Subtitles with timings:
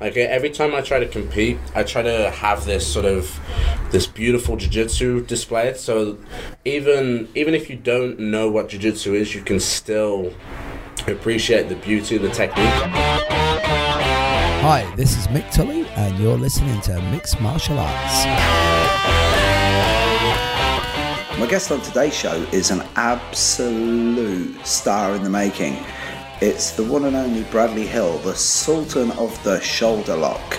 [0.00, 3.40] Like every time I try to compete, I try to have this sort of
[3.90, 5.76] this beautiful jiu-jitsu displayed.
[5.76, 6.18] So
[6.64, 10.32] even even if you don't know what jiu-jitsu is, you can still
[11.08, 12.66] appreciate the beauty of the technique.
[14.60, 18.24] Hi, this is Mick Tully, and you're listening to Mixed Martial Arts.
[21.40, 25.76] My guest on today's show is an absolute star in the making.
[26.40, 30.56] It's the one and only Bradley Hill, the Sultan of the Shoulder Lock.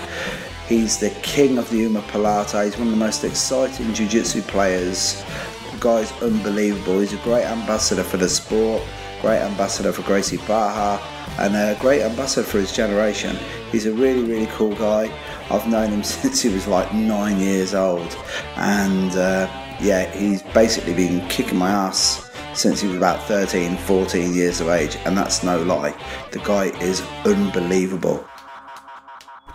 [0.68, 2.66] He's the king of the Uma Omoplata.
[2.66, 5.24] He's one of the most exciting jiu-jitsu players.
[5.72, 7.00] The guy's unbelievable.
[7.00, 8.82] He's a great ambassador for the sport,
[9.22, 11.00] great ambassador for Gracie Barra,
[11.38, 13.38] and a great ambassador for his generation.
[13.72, 15.10] He's a really, really cool guy.
[15.50, 18.18] I've known him since he was like nine years old,
[18.56, 19.48] and uh,
[19.80, 24.68] yeah, he's basically been kicking my ass since he was about 13, 14 years of
[24.68, 25.94] age, and that's no lie.
[26.32, 28.24] The guy is unbelievable.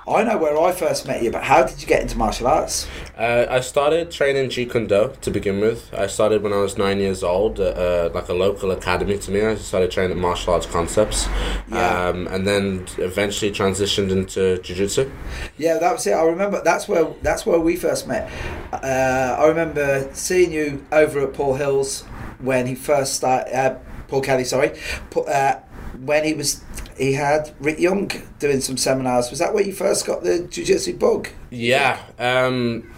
[0.07, 2.87] I know where I first met you, but how did you get into martial arts?
[3.17, 5.91] Uh, I started training Jeet Kune Do to begin with.
[5.95, 9.31] I started when I was nine years old, at, uh, like a local academy to
[9.31, 9.43] me.
[9.43, 11.27] I started training martial arts concepts,
[11.71, 12.09] Yeah.
[12.09, 15.09] um, and then eventually transitioned into jiu-jitsu.
[15.57, 16.11] Yeah, that was it.
[16.13, 18.29] I remember that's where that's where we first met.
[18.71, 22.03] Uh, I remember seeing you over at Paul Hill's
[22.45, 23.55] when he first started.
[23.55, 24.71] Uh, Paul Kelly, sorry,
[25.27, 25.55] uh,
[26.03, 26.63] when he was
[26.97, 29.29] he had Rick Young doing some seminars.
[29.29, 31.29] Was that where you first got the jiu-jitsu bug?
[31.49, 31.99] Yeah.
[32.17, 32.93] Um,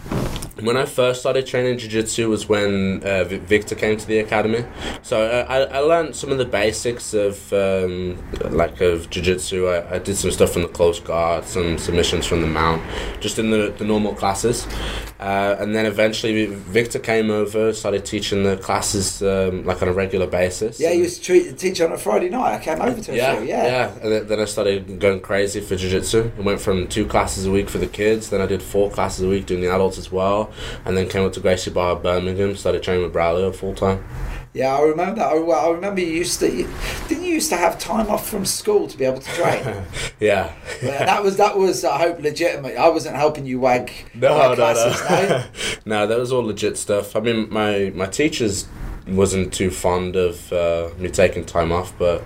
[0.62, 4.64] when I first started training jiu-jitsu was when uh, Victor came to the academy.
[5.02, 8.18] So uh, I, I learned some of the basics of um,
[8.50, 9.68] like of jiu-jitsu.
[9.68, 12.82] I, I did some stuff from the close guard, some submissions from the mount,
[13.20, 14.66] just in the, the normal classes.
[15.20, 19.92] Uh, and then eventually Victor came over, started teaching the classes um, like on a
[19.92, 20.78] regular basis.
[20.80, 22.54] Yeah, you used to treat, teach on a Friday night.
[22.54, 23.48] I came over to yeah, few.
[23.48, 26.32] yeah, Yeah, And then, then I started going crazy for jiu-jitsu.
[26.38, 29.24] I went from two classes a week for the kids, then I did four classes
[29.24, 30.47] a week doing the adults as well,
[30.84, 34.04] and then came up to Gracie Barra Birmingham, started training with Braulio full time.
[34.54, 34.74] yeah.
[34.76, 35.32] I remember that.
[35.32, 36.50] I, well, I remember you used to.
[36.50, 36.68] You,
[37.08, 39.84] didn't you used to have time off from school to be able to train?
[40.20, 40.52] yeah.
[40.82, 42.76] Yeah, that was that was I hope legitimate.
[42.76, 45.44] I wasn't helping you wag No, wag no, classes, no.
[46.00, 47.14] no, that was all legit stuff.
[47.16, 48.66] I mean, my my teachers
[49.08, 52.22] wasn't too fond of uh, me taking time off, but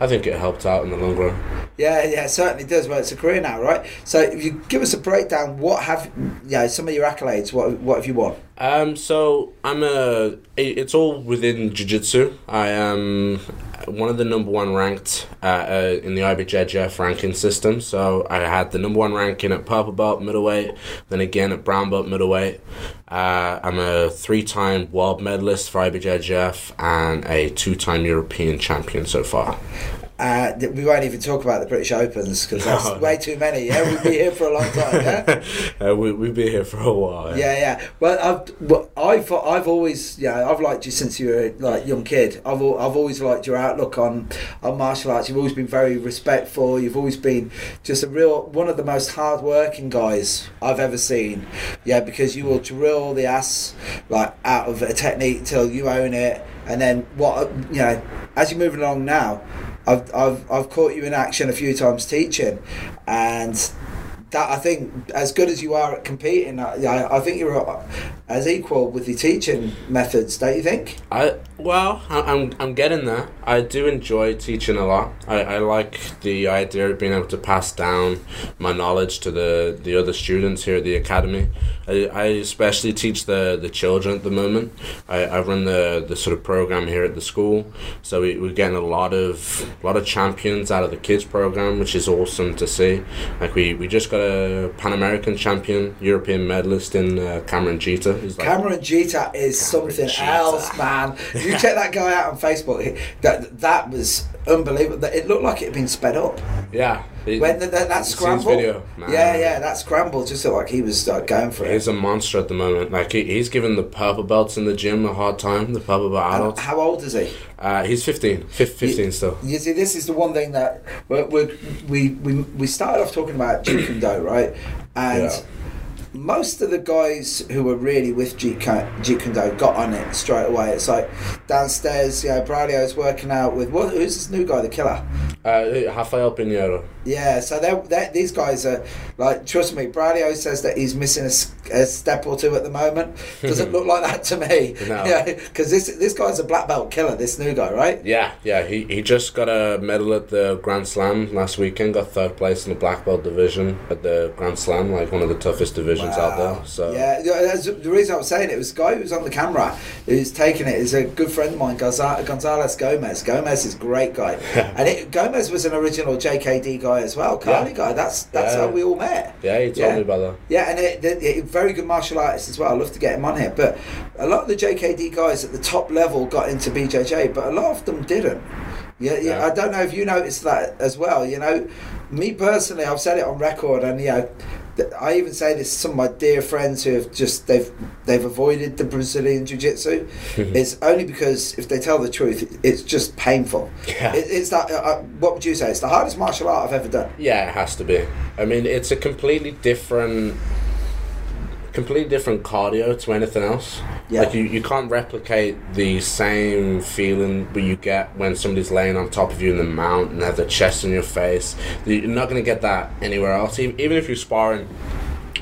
[0.00, 1.36] I think it helped out in the long run.
[1.76, 2.86] Yeah, yeah, it certainly does.
[2.88, 3.84] Well, it's a career now, right?
[4.04, 6.10] So, if you give us a breakdown, what have
[6.46, 7.52] yeah some of your accolades?
[7.52, 8.36] What what have you won?
[8.58, 10.36] Um, so I'm a.
[10.56, 12.32] it- It's all within jiu-jitsu.
[12.48, 13.40] I am
[13.86, 17.80] one of the number one ranked uh, uh, in the IBJJF ranking system.
[17.80, 20.74] So I had the number one ranking at purple belt middleweight,
[21.08, 22.60] then again at brown belt middleweight.
[23.08, 29.58] Uh, I'm a three-time world medalist for IBJJF and a two-time European champion so far.
[30.16, 33.66] Uh, we won't even talk about the British Opens because that's No, way too many.
[33.66, 35.02] Yeah, we'll be here for a long time.
[35.02, 35.44] Yeah.
[35.88, 37.36] uh, we we've been here for a while.
[37.36, 37.88] Yeah, yeah.
[37.98, 42.04] Well, I've, well, I've, I've always, yeah, I've liked you since you were like young
[42.04, 42.40] kid.
[42.46, 44.28] I've, I've always liked your outlook on,
[44.62, 45.28] on martial arts.
[45.28, 46.78] You've always been very respectful.
[46.78, 47.50] You've always been
[47.82, 51.44] just a real one of the most hard-working guys I've ever seen.
[51.84, 53.74] Yeah, because you will drill the ass
[54.08, 58.00] like out of a technique till you own it, and then what you know
[58.36, 59.42] as you're moving along now.
[59.86, 62.62] I've, I've, I've caught you in action a few times teaching,
[63.06, 63.54] and
[64.30, 67.54] that I think as good as you are at competing, I, I think you're
[68.26, 70.96] as equal with the teaching methods, don't you think?
[71.12, 73.28] I well, I- I'm I'm getting there.
[73.44, 75.12] I do enjoy teaching a lot.
[75.28, 78.20] I, I like the idea of being able to pass down
[78.58, 81.48] my knowledge to the, the other students here at the academy.
[81.86, 84.72] I, I especially teach the, the children at the moment.
[85.08, 87.70] I, I run the, the sort of program here at the school,
[88.02, 91.24] so we, we're getting a lot of a lot of champions out of the kids
[91.24, 93.04] program, which is awesome to see.
[93.40, 98.13] Like we, we just got a Pan American champion, European medalist in uh, Cameron Jeter.
[98.22, 100.22] Like Cameron Jeter is something Jeter.
[100.24, 101.16] else, man.
[101.34, 102.98] You check that guy out on Facebook.
[103.22, 105.04] That that was unbelievable.
[105.04, 106.38] It looked like it had been sped up.
[106.72, 107.02] yeah.
[107.26, 110.44] it- When the, that, that I've seen his scramble, video, yeah, yeah, that scramble just
[110.44, 111.72] looked like he was like, going for it.
[111.72, 112.92] He's a monster at the moment.
[112.92, 115.72] Like he, he's giving the purple belts in the gym a hard time.
[115.72, 117.32] The purple belt And how old is he?
[117.58, 118.48] Uh, he's 15.
[118.48, 119.38] Fif- 15 still.
[119.42, 121.56] You see, this is the one thing that we're, we're,
[121.88, 124.54] we we we started off talking about Jeet Kune Do, right?
[124.94, 125.40] And Yeah.
[126.14, 130.70] Most of the guys who were really with Jeet Kune got on it straight away.
[130.70, 131.10] It's like
[131.46, 133.92] downstairs, you know, Braulio's working out with what?
[133.92, 135.04] Who's this new guy, the killer?
[135.44, 136.84] Uh, Rafael Pinheiro.
[137.04, 138.84] Yeah, so they're, they're, these guys are
[139.18, 143.16] like, trust me, Braulio says that he's missing a step or two at the moment.
[143.42, 144.74] Doesn't look like that to me.
[144.88, 145.04] No.
[145.14, 147.14] Yeah, because this this guy's a black belt killer.
[147.14, 148.02] This new guy, right?
[148.04, 148.66] Yeah, yeah.
[148.66, 151.94] He, he just got a medal at the Grand Slam last weekend.
[151.94, 155.28] Got third place in the black belt division at the Grand Slam, like one of
[155.28, 156.64] the toughest divisions out there.
[156.64, 159.24] So yeah, yeah, the reason I was saying it was the guy who was on
[159.24, 163.22] the camera who's taking it is a good friend of mine, Gonzalez Gomez.
[163.22, 167.36] Gomez is a great guy, and it, Gomez was an original JKD guy as well,
[167.38, 167.76] Carly Yeah.
[167.76, 167.92] guy.
[167.92, 168.60] That's that's Yeah.
[168.62, 169.34] how we all met.
[169.42, 169.94] yeah, he told Yeah.
[169.96, 170.34] me about that.
[170.48, 172.72] Yeah, and it, it, it- very good martial artist as well.
[172.72, 173.52] I'd love to get him on here.
[173.54, 173.76] But
[174.18, 177.50] a lot of the JKD guys at the top level got into BJJ, but a
[177.50, 178.40] lot of them didn't.
[179.00, 179.44] Yeah, yeah.
[179.44, 181.26] I don't know if you noticed that as well.
[181.26, 181.66] You know,
[182.10, 184.28] me personally, I've said it on record, and you know,
[185.00, 187.70] I even say this to some of my dear friends who have just they've
[188.06, 190.06] they've avoided the Brazilian Jiu Jitsu.
[190.36, 193.70] it's only because if they tell the truth, it's just painful.
[193.86, 194.14] Yeah.
[194.14, 194.70] It, it's that.
[194.70, 195.70] Uh, uh, what would you say?
[195.70, 197.12] It's the hardest martial art I've ever done.
[197.18, 198.04] Yeah, it has to be.
[198.36, 200.36] I mean, it's a completely different,
[201.74, 203.82] completely different cardio to anything else.
[204.08, 204.22] Yeah.
[204.22, 209.10] Like you, you can't replicate the same feeling that you get when somebody's laying on
[209.10, 211.56] top of you in the mount and have their chest in your face.
[211.84, 213.58] You're not going to get that anywhere else.
[213.58, 214.68] Even, even if you're sparring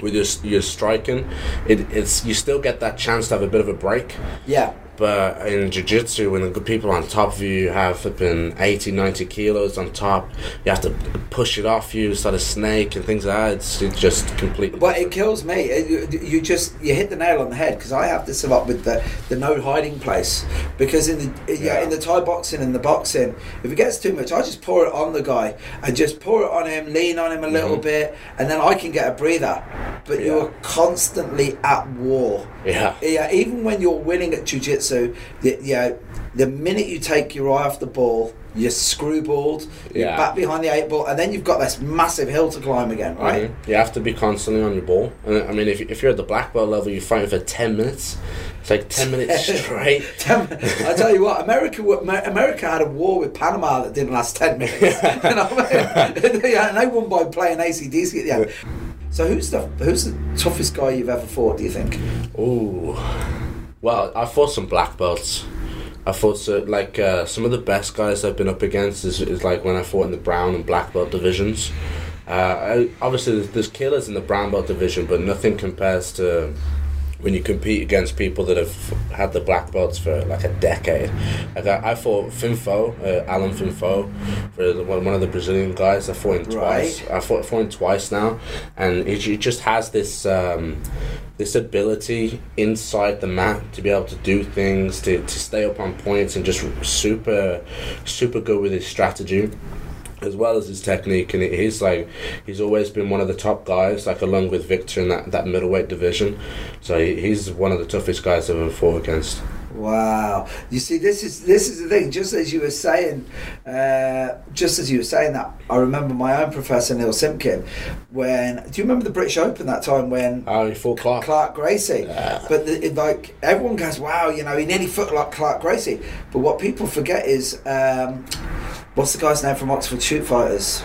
[0.00, 1.28] with your your striking,
[1.68, 4.16] it, it's you still get that chance to have a bit of a break.
[4.46, 4.72] Yeah.
[4.96, 9.24] But in jiu-jitsu, when the good people on top of you have flipping 80, 90
[9.26, 10.30] kilos on top,
[10.64, 10.90] you have to
[11.30, 13.52] push it off you, start a snake and things like that.
[13.54, 15.54] It's, just completely But it kills me.
[15.54, 18.44] It- You, you just you hit the nail on the head because I have this
[18.44, 20.44] a lot with the, the no hiding place.
[20.78, 21.56] Because in the uh, yeah.
[21.78, 21.82] Yeah.
[21.84, 23.34] in the Thai boxing and the boxing,
[23.64, 26.42] if it gets too much, I just pour it on the guy and just pour
[26.44, 27.82] it on him, lean on him a little Mhm.
[27.82, 29.62] bit, and then I can get a breather.
[30.06, 30.26] But Yeah.
[30.26, 32.46] you're constantly at war.
[32.64, 32.94] Yeah.
[33.02, 34.44] Yeah, even when you're winning at
[34.82, 35.92] jujitsu, the, yeah,
[36.34, 39.66] the minute you take your eye off the ball, you're screwballed.
[39.94, 42.90] You're back behind the eight ball, and then you've got this massive hill to climb
[42.90, 43.50] again, right?
[43.50, 43.68] Mhm.
[43.68, 45.10] You have to be constantly on your ball.
[45.24, 47.78] And I mean, if, if you're at the black belt level, you're fighting for 10
[47.78, 48.18] minutes.
[48.60, 50.04] It's like 10 minutes straight.
[50.28, 54.58] I tell you what, America America had a war with Panama that didn't last ten
[54.58, 54.80] minutes.
[54.82, 56.40] you know I mean?
[56.44, 58.52] yeah, and they won by playing ACDC at the end.
[59.10, 61.58] So who's the who's the toughest guy you've ever fought?
[61.58, 61.98] Do you think?
[62.38, 62.96] Ooh.
[63.82, 65.44] Well, I fought some black belts.
[66.06, 69.20] I fought so, like uh, some of the best guys I've been up against is,
[69.20, 71.72] is like when I fought in the brown and black belt divisions.
[72.28, 76.54] Uh, I, obviously, there's, there's killers in the brown belt division, but nothing compares to
[77.22, 78.74] when you compete against people that have
[79.10, 81.10] had the black belts for like a decade.
[81.56, 84.12] Like I, I fought Finfou, uh, Alan Finfou,
[84.54, 86.08] for the, one one of the Brazilian guys.
[86.08, 87.02] I fought him twice.
[87.02, 87.10] Right.
[87.10, 88.38] I fought, fought him twice now,
[88.76, 90.80] and he, he just has this um,
[91.42, 95.80] this ability inside the mat to be able to do things, to, to stay up
[95.80, 97.60] on points, and just super
[98.04, 99.50] super good with his strategy
[100.20, 101.34] as well as his technique.
[101.34, 102.08] And he's like
[102.46, 105.48] he's always been one of the top guys like along with Victor in that, that
[105.48, 106.38] middleweight division.
[106.80, 109.42] So he's one of the toughest guys I've ever fought against
[109.82, 110.48] Wow!
[110.70, 112.10] You see, this is this is the thing.
[112.10, 113.28] Just as you were saying,
[113.66, 117.66] uh, just as you were saying that, I remember my own professor Neil Simpkin.
[118.10, 122.04] When do you remember the British Open that time when oh fought Clark Clark Gracie.
[122.06, 122.44] Yeah.
[122.48, 126.00] But the, it, like everyone goes, wow, you know, he nearly foot like Clark Gracie.
[126.32, 128.24] But what people forget is, um,
[128.94, 130.82] what's the guy's name from Oxford Shoot Fighters?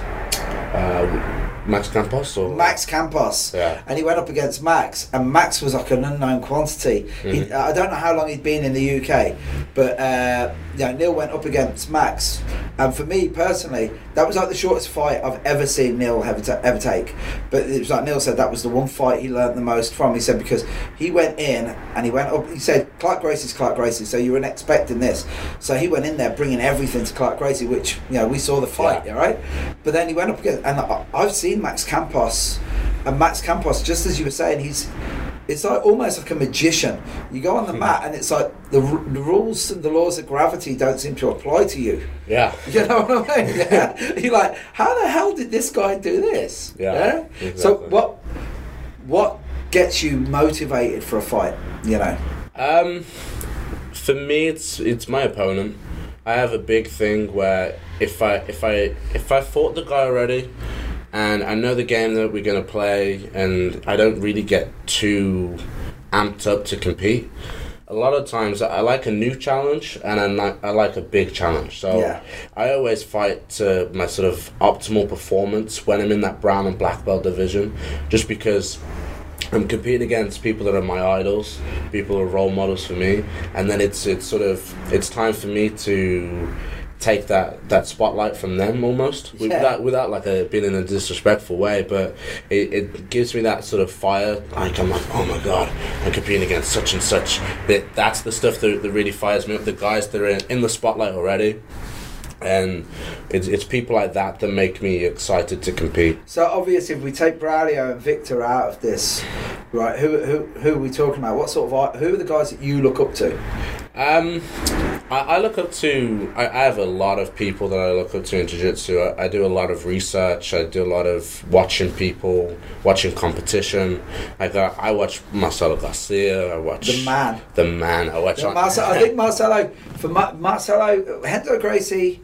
[0.74, 1.37] uh,
[1.68, 3.54] Max Campos or Max Campos.
[3.54, 3.82] Yeah.
[3.88, 7.06] And he went up against Max, and Max was like an unknown quantity.
[7.22, 7.52] He, Mhm.
[7.52, 9.36] I don't know how long he'd been in the UK,
[9.78, 12.42] but uh, yeah, Neil went up against Max,
[12.80, 16.42] and for me personally, that was like the shortest fight I've ever seen Neil ever,
[16.42, 17.14] ta- ever take.
[17.52, 19.94] But it was like Neil said that was the one fight he learnt the most
[19.94, 20.16] from.
[20.16, 20.66] He said because
[20.98, 22.50] he went in and he went up.
[22.50, 25.28] He said Clark Gracie's Clark Gracie, so you weren't expecting this.
[25.60, 28.60] So he went in there bringing everything to Clark Gracie, which you know we saw
[28.60, 29.14] the fight, Yeah.
[29.14, 29.40] yeah, right?
[29.84, 32.60] But then he went up against, and I- I've seen Max Campos,
[33.06, 34.90] and Max Campos, just as you were saying, he's
[35.48, 37.02] it's like almost like a magician.
[37.32, 40.18] You go on the mat, and it's like the, r- the rules and the laws
[40.20, 42.08] of gravity don't seem to apply to you.
[42.28, 43.56] yeah You know what I mean?
[43.58, 44.14] Yeah.
[44.20, 46.74] You're like, how the hell did this guy do this?
[46.78, 47.88] Yeah, So exactly.
[47.90, 48.16] what
[49.06, 49.40] what
[49.72, 51.56] gets you motivated for a fight?
[51.86, 52.18] You know.
[52.56, 53.04] Um,
[53.94, 55.78] for me, it's it's my opponent.
[56.26, 60.02] I have a big thing where if I if I if I fought the guy
[60.04, 60.50] already,
[61.14, 65.58] and I know the game that we're gonna play, and I don't really get too
[66.12, 67.30] amped up to compete.
[67.90, 71.02] A lot of times, I like a new challenge, and I like I like a
[71.02, 71.80] big challenge.
[71.80, 72.20] So Yeah.
[72.56, 76.78] I always fight to my sort of optimal performance when I'm in that brown and
[76.78, 77.74] black belt division,
[78.10, 78.78] just because
[79.54, 81.60] I'm competing against people that are my idols,
[81.94, 83.24] people who are role models for me,
[83.54, 86.54] and then it's it's sort of it's time for me to
[87.00, 89.48] take that, that spotlight from them almost Yeah.
[89.48, 92.16] without without like a being in a disrespectful way, but
[92.50, 94.42] it, it gives me that sort of fire.
[94.56, 95.70] Like I'm like, oh my god,
[96.04, 97.40] I'm competing against such and such.
[97.68, 99.64] That that's the stuff that, that really fires me up.
[99.66, 101.62] The guys that are in, in the spotlight already.
[102.40, 102.86] And
[103.32, 106.20] it's, it's people like that that make me excited to compete.
[106.28, 109.24] So obviously, if we take Braulio and Victor out of this,
[109.72, 109.98] right?
[109.98, 111.36] Who who who are we talking about?
[111.36, 113.36] What sort of who are the guys that you look up to?
[113.98, 114.44] Um,
[115.10, 116.32] I, I look up to.
[116.36, 119.00] I, I have a lot of people that I look up to in jiu-jitsu.
[119.00, 120.54] I, I do a lot of research.
[120.54, 124.04] I do a lot of watching people, watching competition.
[124.40, 126.54] Like I, I watch Marcelo Garcia.
[126.54, 127.42] I watch The man.
[127.56, 128.10] The man.
[128.12, 128.44] I watch.
[128.44, 132.22] Yeah, Marcel, I think Marcelo for Ma- Marcelo Renzo Gracie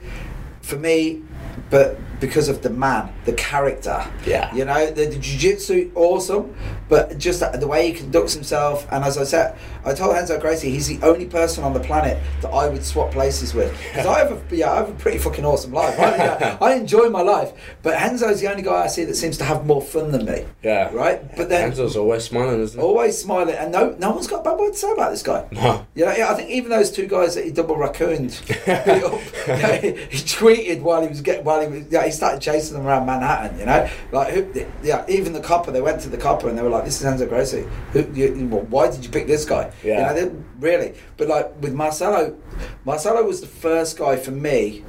[0.61, 1.23] for me,
[1.71, 4.01] but because of the man, the character.
[4.25, 4.53] Yeah.
[4.55, 6.55] You know, the, the jiu-jitsu awesome,
[6.87, 8.87] but just the, way he conducts himself.
[8.91, 12.21] And as I said, I told Renzo Gracie he's the only person on the planet
[12.41, 15.17] that I would swap places with because I have a yeah I have a pretty
[15.17, 15.99] fucking awesome life.
[15.99, 17.51] I, yeah, I enjoy my life,
[17.81, 20.45] but Renzo's the only guy I see that seems to have more fun than me.
[20.61, 20.93] Yeah.
[20.93, 21.35] Right.
[21.35, 22.85] But then Renzo's always smiling, isn't he?
[22.85, 25.47] always smiling, and no no one's got a bad word to say about this guy.
[25.51, 25.85] No.
[25.95, 28.39] You know, yeah, I think even those two guys that he double raccooned,
[28.85, 32.11] beat up, yeah, he, he tweeted while he was getting while he was yeah he
[32.13, 33.59] started chasing them around Manhattan.
[33.59, 36.61] You know, like who, yeah, even the copper they went to the copper and they
[36.63, 37.65] were like, "This is Renzo Gracie.
[37.91, 40.13] Who, you, you- why did you pick this guy?" Yeah.
[40.15, 40.93] you know, they, really.
[41.17, 42.37] But like with Marcelo,
[42.85, 44.83] Marcelo was the first guy for me.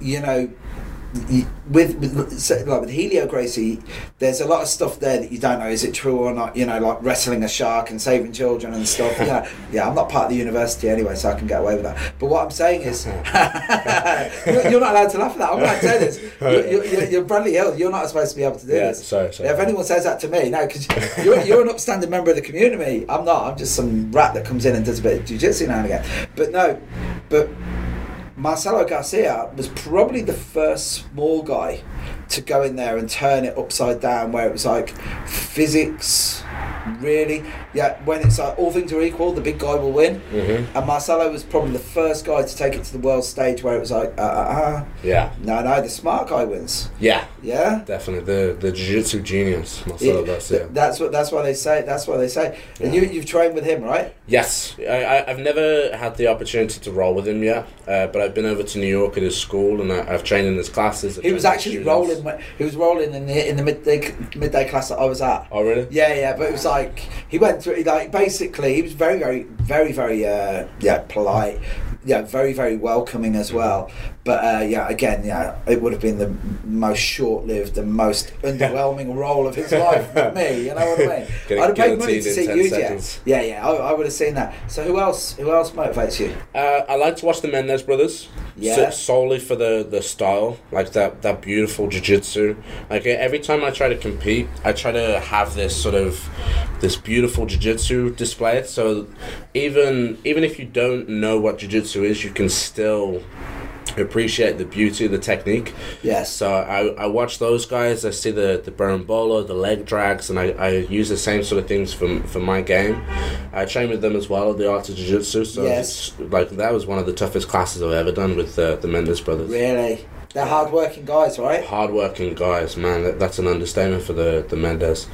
[0.00, 0.50] You know,
[1.70, 3.80] with, with so, like with Helio Gracie,
[4.18, 6.56] there's a lot of stuff there that you don't know is it true or not.
[6.56, 9.18] You know, like wrestling a shark and saving children and stuff.
[9.18, 11.74] You know, yeah, I'm not part of the university anyway, so I can get away
[11.74, 12.14] with that.
[12.18, 13.06] But what I'm saying is,
[14.46, 15.50] you're, you're not allowed to laugh at that.
[15.52, 16.20] I'm allowed to say this.
[16.40, 17.78] You're, you're, you're, Bradley Hill.
[17.78, 19.06] You're not supposed to be able to do Yeah, this.
[19.06, 19.48] sorry, sorry.
[19.48, 20.88] If anyone says that to me, no, because
[21.24, 23.06] you're, you're an upstanding member of the community.
[23.08, 23.52] I'm not.
[23.52, 25.86] I'm just some rat that comes in and does a bit of jiu-jitsu now and
[25.86, 26.28] again.
[26.36, 26.80] But no,
[27.28, 27.48] but
[28.44, 31.82] Marcelo Garcia was probably the first small guy
[32.28, 34.90] to go in there and turn it upside down, where it was like
[35.26, 36.43] physics,
[37.00, 37.42] really.
[37.72, 40.20] Yeah, when it's like all things are equal, the big guy will win.
[40.32, 40.66] Mhm.
[40.74, 43.76] And Marcelo was probably the first guy to take it to the world stage, where
[43.76, 45.30] it was like, uh, uh, uh, Yeah.
[45.42, 46.88] no, no, the smart guy wins.
[47.00, 47.24] Yeah.
[47.42, 47.82] Yeah.
[47.86, 50.58] Definitely the the jiu-jitsu genius, Marcelo Yeah, Garcia.
[50.60, 51.12] th- That's what.
[51.12, 51.82] That's why they say.
[51.86, 52.56] That's why they say.
[52.80, 53.02] And Yeah.
[53.02, 54.12] you, you've trained with him, right?
[54.26, 58.22] Yes, I, I, I've never had the opportunity to roll with him yet, uh, but
[58.22, 60.68] I've been over to New York at his school and I, I've trained in his
[60.70, 61.18] classes.
[61.18, 62.24] I've He was actually rolling.
[62.24, 65.46] When, he was rolling in the in the midday midday class that I was at.
[65.52, 65.86] Oh, really?
[65.90, 66.73] Yeah, yeah, but it was like
[67.28, 67.82] he went through.
[67.82, 71.60] Like basically, he was very, very, very, very, uh, yeah, polite.
[72.04, 73.90] Yeah, very, very welcoming as well.
[74.24, 79.14] But uh, yeah, again, yeah, it would have been the most short-lived and most underwhelming
[79.14, 80.64] role of his life for me.
[80.66, 81.28] You know what I mean?
[81.48, 82.62] Getting I'd have paid money to see you.
[82.62, 83.20] Yeah, seconds.
[83.26, 83.68] yeah, yeah.
[83.68, 84.54] I, I would have seen that.
[84.70, 85.34] So who else?
[85.34, 86.34] Who else motivates you?
[86.54, 88.28] Uh, I like to watch the Mendes brothers.
[88.56, 88.76] Yeah.
[88.76, 92.56] So, solely for the, the style, like that, that beautiful jiu-jitsu.
[92.88, 96.28] Like every time I try to compete, I try to have this sort of
[96.80, 98.62] this beautiful jiu-jitsu display.
[98.64, 99.08] So
[99.54, 103.22] even even if you don't know what jiu-jitsu is, you can still
[104.02, 105.72] appreciate the beauty of the technique.
[106.02, 106.30] Yes.
[106.30, 108.04] So I, I watch those guys.
[108.04, 111.62] I see the the Berimbolo, the leg drags, and I, I use the same sort
[111.62, 113.02] of things for for my game.
[113.52, 115.44] I train with them as well the Art of Jiu Jitsu.
[115.44, 116.12] So Yes.
[116.18, 118.88] it's, like that was one of the toughest classes I've ever done with the the
[118.88, 119.50] Mendes brothers.
[119.50, 121.64] Really, they're hard-working guys, right?
[121.64, 123.04] Hardworking guys, man.
[123.04, 125.08] That, that's an understatement for the the Mendes.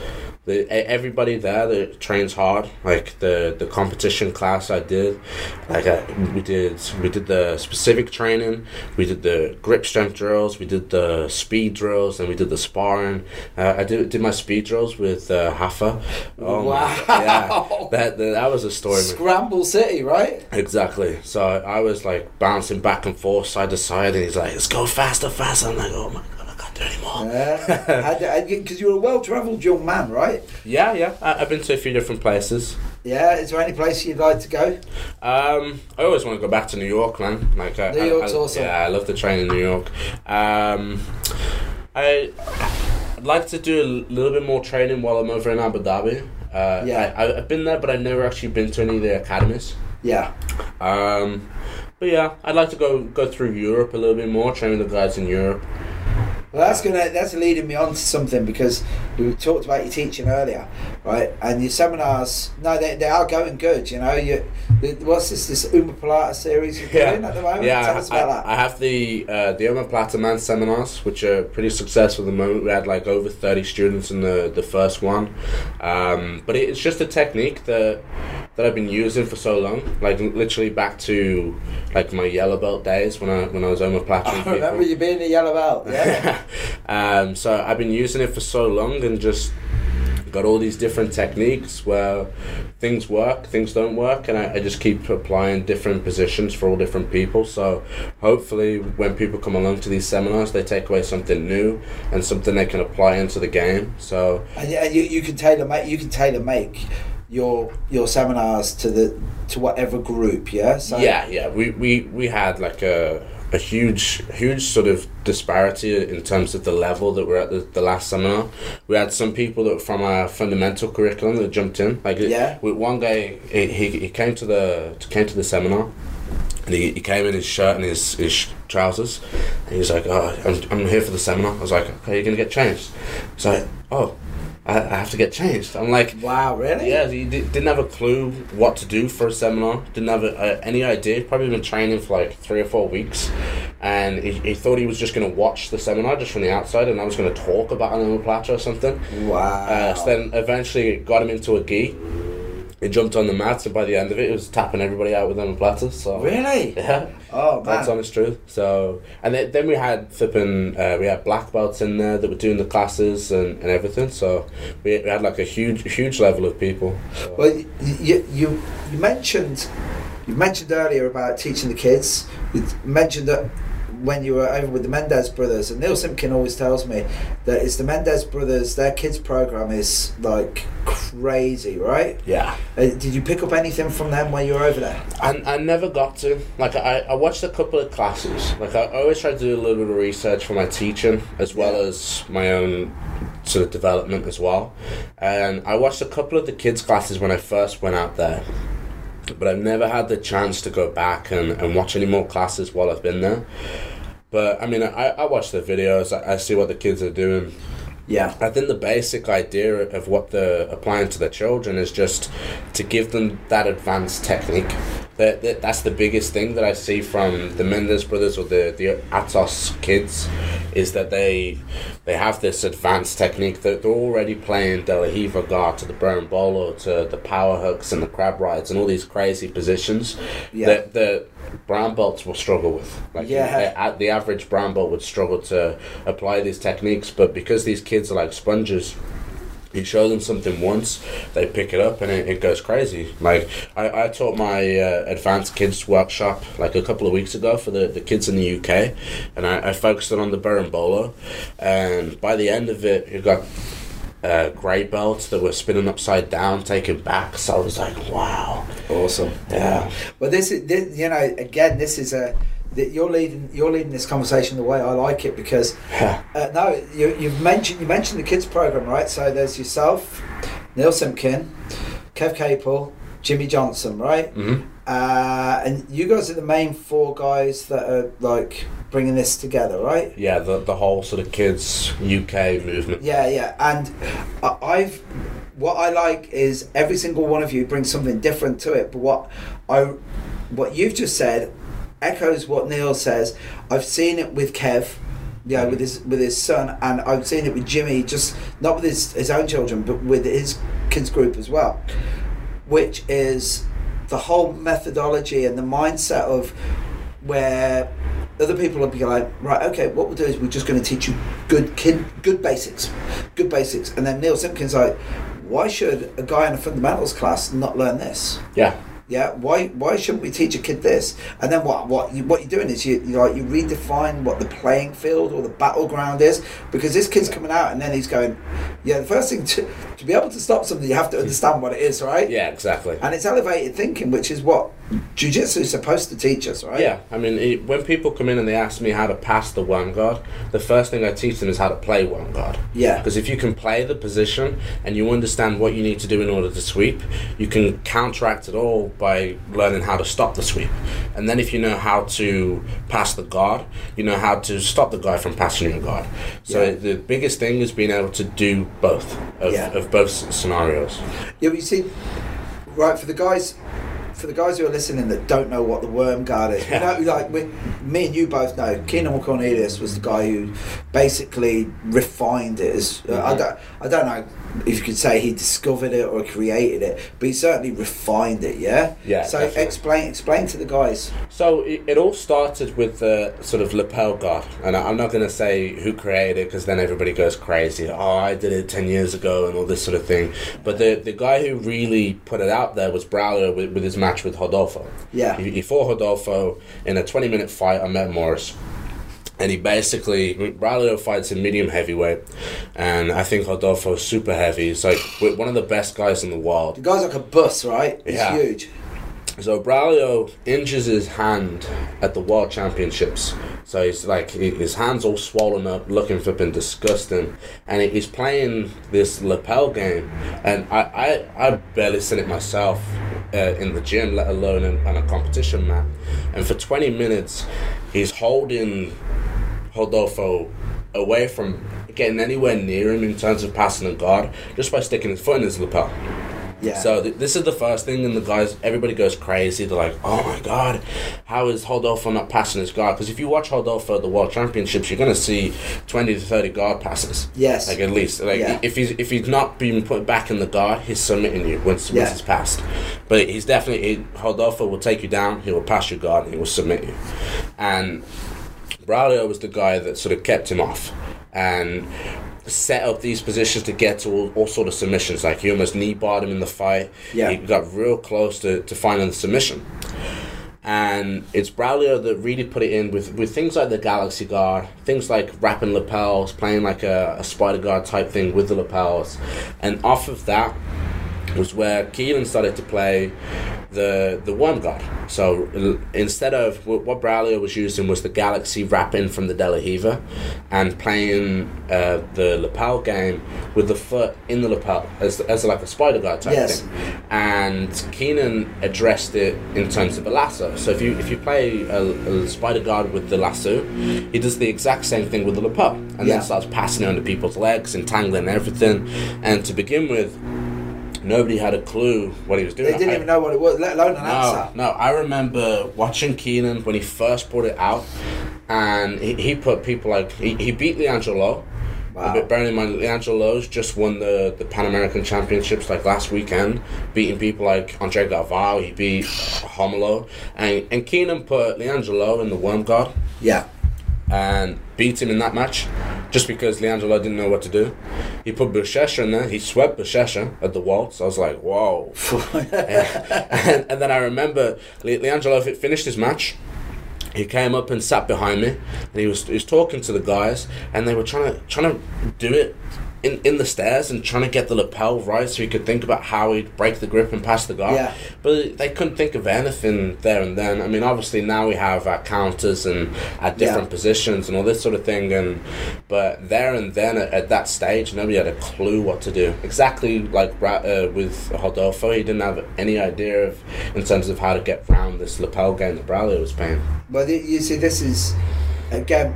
[0.47, 5.21] The, everybody there that trains hard, like the the competition class I did,
[5.69, 6.03] like I,
[6.35, 10.89] we did we did the specific training, we did the grip strength drills, we did
[10.89, 13.27] the speed drills, and we did the sparring.
[13.57, 16.03] Uh, I did did my speed drills with uh, Hafa.
[16.39, 16.89] Oh Wow.
[17.07, 18.95] Yeah, that, that that was a story.
[18.97, 19.05] man.
[19.05, 20.43] Scramble City, right?
[20.53, 21.19] Exactly.
[21.23, 24.67] So I was like bouncing back and forth, side to side, and he's like, "Let's
[24.69, 28.81] go faster, faster." I'm like, "Oh my god, I can't do it anymore." Yeah, because
[28.81, 30.43] you're a well-travelled young man, right?
[30.65, 31.15] Yeah, yeah.
[31.21, 32.77] I, I've been to a few different places.
[33.03, 33.37] Yeah.
[33.37, 34.65] Is there any place you'd like to go?
[35.23, 37.51] Um, I always want to go back to New York, man.
[37.57, 38.63] Like I, New I- York's I- awesome.
[38.63, 39.87] Yeah, I love to train in New York.
[40.27, 41.01] Um,
[41.95, 42.33] I
[43.17, 46.23] I'd like to do a little bit more training while I'm over in Abu Dhabi.
[46.53, 47.13] Uh, Yeah.
[47.17, 49.75] I, I've been there, but I've never actually been to any of the academies.
[50.03, 50.33] Yeah.
[50.81, 51.49] Um,
[52.01, 54.89] but yeah, I'd like to go go through Europe a little bit more, train with
[54.89, 55.63] the guys in Europe.
[56.53, 58.83] Well, that's gonna that's leading me on to something because
[59.17, 60.67] we talked about your teaching earlier,
[61.05, 61.31] right?
[61.41, 63.89] And your seminars, no, they, they are going good.
[63.89, 64.39] You know, you
[65.03, 67.63] what's this this Omoplata series you're doing at the moment?
[67.63, 68.71] Yeah, Tell us I, about I that.
[68.71, 72.65] have the uh, the Omoplata Man seminars, which are pretty successful at the moment.
[72.65, 75.33] We had like over thirty students in the, the first one,
[75.81, 78.03] um, but it, it's just a technique that
[78.61, 81.59] that I've been using for so long, like literally back to
[81.95, 85.23] like my yellow belt days when I when I was omoplatoring I remember you being
[85.23, 85.87] a yellow belt.
[85.89, 86.43] Yeah.
[86.87, 89.55] um, so I've been using it for so long and just
[90.31, 92.27] got all these different techniques where
[92.81, 96.77] things work, things don't work, and I, I just keep applying different positions for all
[96.77, 97.47] different people.
[97.47, 97.83] So
[98.21, 101.81] hopefully, when people come along to these seminars, they take away something new
[102.13, 103.95] and something they can apply into the game.
[103.97, 106.87] So and, yeah, you, you can tailor make you can tailor make
[107.31, 109.19] your your seminars to the
[109.49, 110.53] to whatever group.
[110.53, 110.79] Yeah.
[110.79, 115.97] So yeah, yeah, we we we had like a a huge huge sort of disparity
[115.97, 118.47] in terms of the level that we're at the, the last seminar.
[118.87, 122.01] We had some people that from our fundamental curriculum that jumped in.
[122.05, 122.59] Like Yeah.
[122.63, 125.89] with one guy, he, he, he came to the came to the seminar.
[126.67, 129.21] And he, he came in his shirt and his, his trousers,
[129.65, 132.15] and he was like, "Oh, I'm, I'm here for the seminar." I was like, "Okay,
[132.17, 132.91] you're gonna get changed."
[133.35, 134.15] He's like, "Oh,
[134.71, 136.57] I, I have to get changed." I'm like, Wow.
[136.57, 136.89] Really?
[136.91, 138.31] yeah, he di- didn't have a clue
[138.63, 139.83] what to do for a seminar.
[139.95, 141.23] Didn't have a, uh, any idea.
[141.25, 143.31] Probably been training for like three or four weeks,
[143.81, 146.53] and he, he thought he was just going to watch the seminar just from the
[146.53, 149.01] outside, and I was going to talk about an omoplata or something.
[149.29, 149.39] Wow.
[149.39, 151.97] Uh, so then eventually got him into a gi.
[152.81, 155.15] He jumped on the mats, and by the end of it, he was tapping everybody
[155.15, 155.93] out with omoplatas.
[155.93, 156.73] So really?
[156.77, 157.11] yeah.
[157.31, 157.65] Oh man.
[157.65, 158.39] That's honest truth.
[158.47, 162.29] So, and then, then we had flipping, uh, we had black belts in there that
[162.29, 164.11] were doing the classes and, and everything.
[164.11, 164.47] So
[164.83, 166.99] we, we had like a huge, huge level of people.
[167.15, 167.35] So.
[167.35, 167.67] Well, you,
[168.01, 169.69] you you you mentioned
[170.27, 172.27] you mentioned earlier about teaching the kids.
[172.55, 173.51] You mentioned that
[174.03, 177.05] when you were over with the Mendes brothers, and Neil Simpkin always tells me
[177.45, 178.77] that it's the Mendes brothers.
[178.77, 182.21] Their kids program is like crazy, right?
[182.27, 182.57] yeah.
[182.77, 185.03] Uh, did you pick up anything from them while you were over there?
[185.21, 186.41] I, I never got to.
[186.59, 188.53] Like, I, I watched a couple of classes.
[188.59, 191.55] Like, I always try to do a little bit of research for my teaching as
[191.55, 191.89] well Yeah.
[191.89, 192.95] as my own
[193.45, 194.73] sort of development as well.
[195.19, 198.43] And I watched a couple of the kids' classes when I first went out there.
[199.39, 202.75] But I've never had the chance to go back and, and watch any more classes
[202.75, 203.47] while I've been there.
[204.31, 207.11] But I mean, I, I watch the videos, I, I see what the kids are
[207.11, 207.53] doing.
[208.11, 208.35] Yeah.
[208.41, 212.29] I think the basic idea of what they're applying to their children is just
[212.75, 214.75] to give them that advanced technique.
[215.21, 218.75] That, that that's the biggest thing that I see from the Mendes brothers or the
[218.75, 220.27] the Atos kids,
[220.73, 221.59] is that they
[222.07, 225.93] they have this advanced technique that they're already playing De La Riva guard to the
[225.93, 230.17] berimbolo to the power hooks and the crab rides and all these crazy positions
[230.55, 230.67] Yeah.
[230.69, 231.27] that the
[231.67, 232.91] brown belts will struggle with.
[233.13, 233.75] Like Yeah.
[233.77, 238.11] at the average brown belt would struggle to apply these techniques, but because these kids
[238.11, 238.95] are like sponges,
[239.73, 241.01] you show them something once,
[241.35, 243.15] they pick it up and it, it goes crazy.
[243.21, 247.57] Like I, I taught my uh, advanced kids workshop like a couple of weeks ago
[247.57, 248.95] for the, the kids in the UK,
[249.37, 251.13] and I, I focused it on the berimbolo,
[251.59, 253.43] and by the end of it, you've got.
[254.23, 257.39] Uh, grey belts that were spinning upside down, taking back.
[257.39, 259.33] So I was like, "Wow, Awesome.
[259.51, 262.37] yeah, Well, this is this, you know again this is a
[262.75, 266.51] that you're leading you're leading this conversation the way I like it because yeah, uh,
[266.55, 269.09] no you you've mentioned you mentioned the kids program right?
[269.09, 270.23] So there's yourself
[270.77, 271.51] Neil Simpkin
[272.15, 274.29] Kev Capel Jimmy Johnson right?
[274.31, 279.37] Hmm uh, and you guys are the main four guys that are like bringing this
[279.37, 280.13] together right?
[280.19, 283.03] Yeah." The the whole sort of kids UK movement.
[283.03, 283.55] yeah yeah.
[283.61, 283.95] And
[284.43, 284.97] I've
[285.55, 288.91] what I like is every single one of you brings something different to it.
[288.91, 289.31] But what
[289.69, 289.85] I
[290.51, 291.53] what you've just said
[292.03, 293.37] echoes what Neil says.
[293.71, 294.97] I've seen it with Kev,
[295.47, 298.03] yeah, with his with his son, and I've seen it with Jimmy.
[298.03, 300.59] Just not with his his own children, but with his
[300.91, 301.81] kids group as well,
[302.67, 303.65] which is
[304.09, 306.51] the whole methodology and the mindset of
[307.23, 307.93] where
[308.41, 310.85] other people will be like, right, okay, what we'll do is we're just going to
[310.85, 311.15] teach you
[311.49, 312.91] good kid, good basics,
[313.35, 314.97] good basics, and then Neil Simpkins like,
[315.47, 318.41] why should a guy in a fundamentals class not learn this?
[318.55, 318.81] Yeah,
[319.11, 321.19] Yeah, why why shouldn't we teach a kid this?
[321.43, 324.39] And then what what you, what you're doing is you, you like you redefine what
[324.39, 328.07] the playing field or the battleground is because this kid's coming out and then he's
[328.07, 328.41] going,
[328.85, 329.01] yeah.
[329.01, 329.69] The first thing to
[329.99, 331.23] to be able to stop something, you have to hmm.
[331.23, 332.31] understand what it is, right?
[332.31, 332.99] yeah, exactly.
[333.03, 334.71] And it's elevated thinking, which is what
[335.15, 336.81] jujitsu is supposed to teach us, right?
[336.81, 339.53] Yeah, I mean, it, when people come in and they ask me how to pass
[339.53, 340.19] the worm guard,
[340.51, 342.59] the first thing I teach them is how to play worm guard.
[342.75, 342.99] Yeah.
[342.99, 346.21] Because if you can play the position and you understand what you need to do
[346.23, 347.01] in order to sweep,
[347.39, 350.71] you can counteract it all by learning how to stop the sweep.
[351.15, 353.65] And then if you know how to pass the guard,
[353.97, 356.07] you know how to stop the guy from passing your guard.
[356.43, 356.73] So Yeah.
[356.73, 359.71] the biggest thing is being able to do both of, Yeah.
[359.73, 360.99] of both scenarios.
[361.41, 361.85] Yeah, but you see,
[362.75, 363.55] right for the guys,
[364.21, 366.99] for the guys who are listening that don't know what the worm guard is, Yeah.
[366.99, 367.49] you know, like we,
[367.83, 370.53] me and you both know, Keenan Cornelius was the guy who
[370.93, 372.77] basically refined it.
[372.77, 373.39] As uh, I Mhm.
[373.39, 374.25] don't, I don't know
[374.67, 378.57] if you could say he discovered it or created it, but he certainly refined it.
[378.59, 378.95] Yeah.
[379.05, 379.63] Yeah, So definitely.
[379.65, 381.13] explain explain to the guys.
[381.29, 385.11] So it, it all started with the sort of lapel guard, and I- I'm not
[385.13, 387.89] going to say who created it because then everybody goes crazy.
[387.89, 390.33] Oh, I did it ten years ago and all this sort of thing.
[390.65, 393.97] But the the guy who really put it out there was Braulio with, with his
[393.97, 394.87] match with Rodolfo.
[395.13, 395.37] Yeah.
[395.37, 398.55] he, he fought Rodolfo in a 20 minute fight on Metamoris.
[399.41, 402.21] And he basically, Braulio fights in medium heavyweight,
[402.75, 404.69] and I think Rodolfo's super heavy.
[404.69, 406.77] He's like one of the best guys in the world.
[406.77, 408.01] The guy's like a bus, right?
[408.05, 408.35] He's Yeah.
[408.37, 408.69] huge.
[409.41, 411.67] So Braulio injures his hand
[412.03, 413.33] at the World Championships.
[413.65, 417.35] So he's like his hand's all swollen up, looking flipping disgusting,
[417.67, 420.11] and he's playing this lapel game,
[420.45, 420.81] and I
[421.39, 422.83] I, I barely seen it myself
[423.33, 425.87] uh, in the gym, let alone in, on a competition mat.
[426.35, 427.47] And for twenty minutes,
[427.93, 428.93] he's holding
[429.77, 430.51] Rodolfo
[430.95, 435.11] away from getting anywhere near him in terms of passing a guard just by sticking
[435.11, 435.91] his foot in his lapel.
[436.63, 436.79] Yeah.
[436.79, 439.65] So th- this is the first thing, and the guys, everybody goes crazy.
[439.65, 440.83] They're like, "Oh my god,
[441.25, 444.31] how is Rodolfo not passing his guard?" Because if you watch Rodolfo at the World
[444.31, 445.55] Championships, you're gonna see
[445.87, 447.29] twenty to thirty guard passes.
[447.35, 447.67] Yes.
[447.67, 448.21] like at least.
[448.21, 448.59] Like Yeah.
[448.61, 451.91] if he's if he's not being put back in the guard, he's submitting you once
[451.91, 452.03] Yeah.
[452.03, 452.63] once it's passed.
[453.09, 455.41] But he's definitely he, Rodolfo will take you down.
[455.41, 456.25] He will pass your guard.
[456.25, 456.93] and He will submit you,
[457.57, 458.03] and
[458.91, 460.93] Braulio was the guy that sort of kept him off
[461.33, 461.87] and
[462.45, 465.23] set up these positions to get to all, all sort of submissions.
[465.23, 466.91] Like he almost knee barred him in the fight.
[467.15, 467.31] Yeah.
[467.31, 469.65] He got real close to, to finding the submission.
[470.65, 474.69] And it's Braulio that really put it in with, with things like the Galaxy Guard,
[474.85, 479.19] things like wrapping lapels, playing like a, a Spider Guard type thing with the lapels.
[479.61, 480.53] And off of that
[481.37, 483.13] was where Keenan started to play
[483.73, 484.83] the the worm guard.
[485.09, 485.49] So
[485.95, 490.03] instead of what Braulio was using was the Galaxy wrapping from the De La Riva
[490.51, 493.23] and playing uh, the lapel game
[493.55, 496.61] with the foot in the lapel as, as like a spider guard type Yes.
[496.63, 496.71] thing.
[497.11, 500.57] And Keenan addressed it in terms of a lasso.
[500.57, 501.83] So if you if you play a,
[502.25, 503.63] a spider guard with the lasso,
[504.13, 506.15] he does the exact same thing with the lapel and Yeah.
[506.15, 508.89] then starts passing it under people's legs, entangling everything.
[509.23, 510.17] And to begin with,
[511.03, 512.73] nobody had a clue what he was doing.
[512.73, 514.57] They didn't I- even know what it was, let alone an no, answer.
[514.57, 514.65] no.
[514.71, 517.85] I remember watching Keenan when he first brought it out,
[518.49, 521.45] and he, he put people like he, he beat Leandro.
[521.93, 522.15] Wow.
[522.15, 526.13] But bearing in mind, Leandro Lo's just won the, the Pan American Championships like last
[526.13, 526.63] weekend,
[526.95, 528.65] beating people like Andre Galvao.
[528.65, 529.05] He beat
[529.57, 533.45] Homolo, and and Keenan put Leandro in the Worm Guard Yeah.
[534.11, 535.69] And beat him in that match
[536.11, 537.77] just because Leandro didn't know what to do.
[538.25, 539.29] He put Buchecha in there.
[539.29, 541.01] He swept Buchecha at the waltz.
[541.01, 541.93] I was like, whoa.
[542.33, 546.35] and, and then I remember Le- Leandro fi- finished his match.
[547.15, 549.99] He came up and sat behind me, and he was he was talking to the
[549.99, 551.81] guys, and they were trying to trying to
[552.19, 552.55] do it
[553.03, 555.83] in, in the stairs and trying to get the lapel right so he could think
[555.85, 557.75] about how he'd break the grip and pass the guard.
[557.75, 557.95] Yeah.
[558.23, 560.61] But they couldn't think of anything there and then.
[560.61, 563.71] I mean, obviously now we have our counters and our different Yeah.
[563.71, 565.13] positions and all this sort of thing.
[565.13, 565.41] And
[565.89, 569.35] but there and then at, at that stage, nobody had a clue what to do.
[569.43, 573.43] Exactly like uh, with Rodolfo, he didn't have any idea of
[573.75, 576.61] in terms of how to get round this lapel game that Braulio was playing.
[576.91, 578.15] Well, you- you see, this is
[578.71, 579.15] again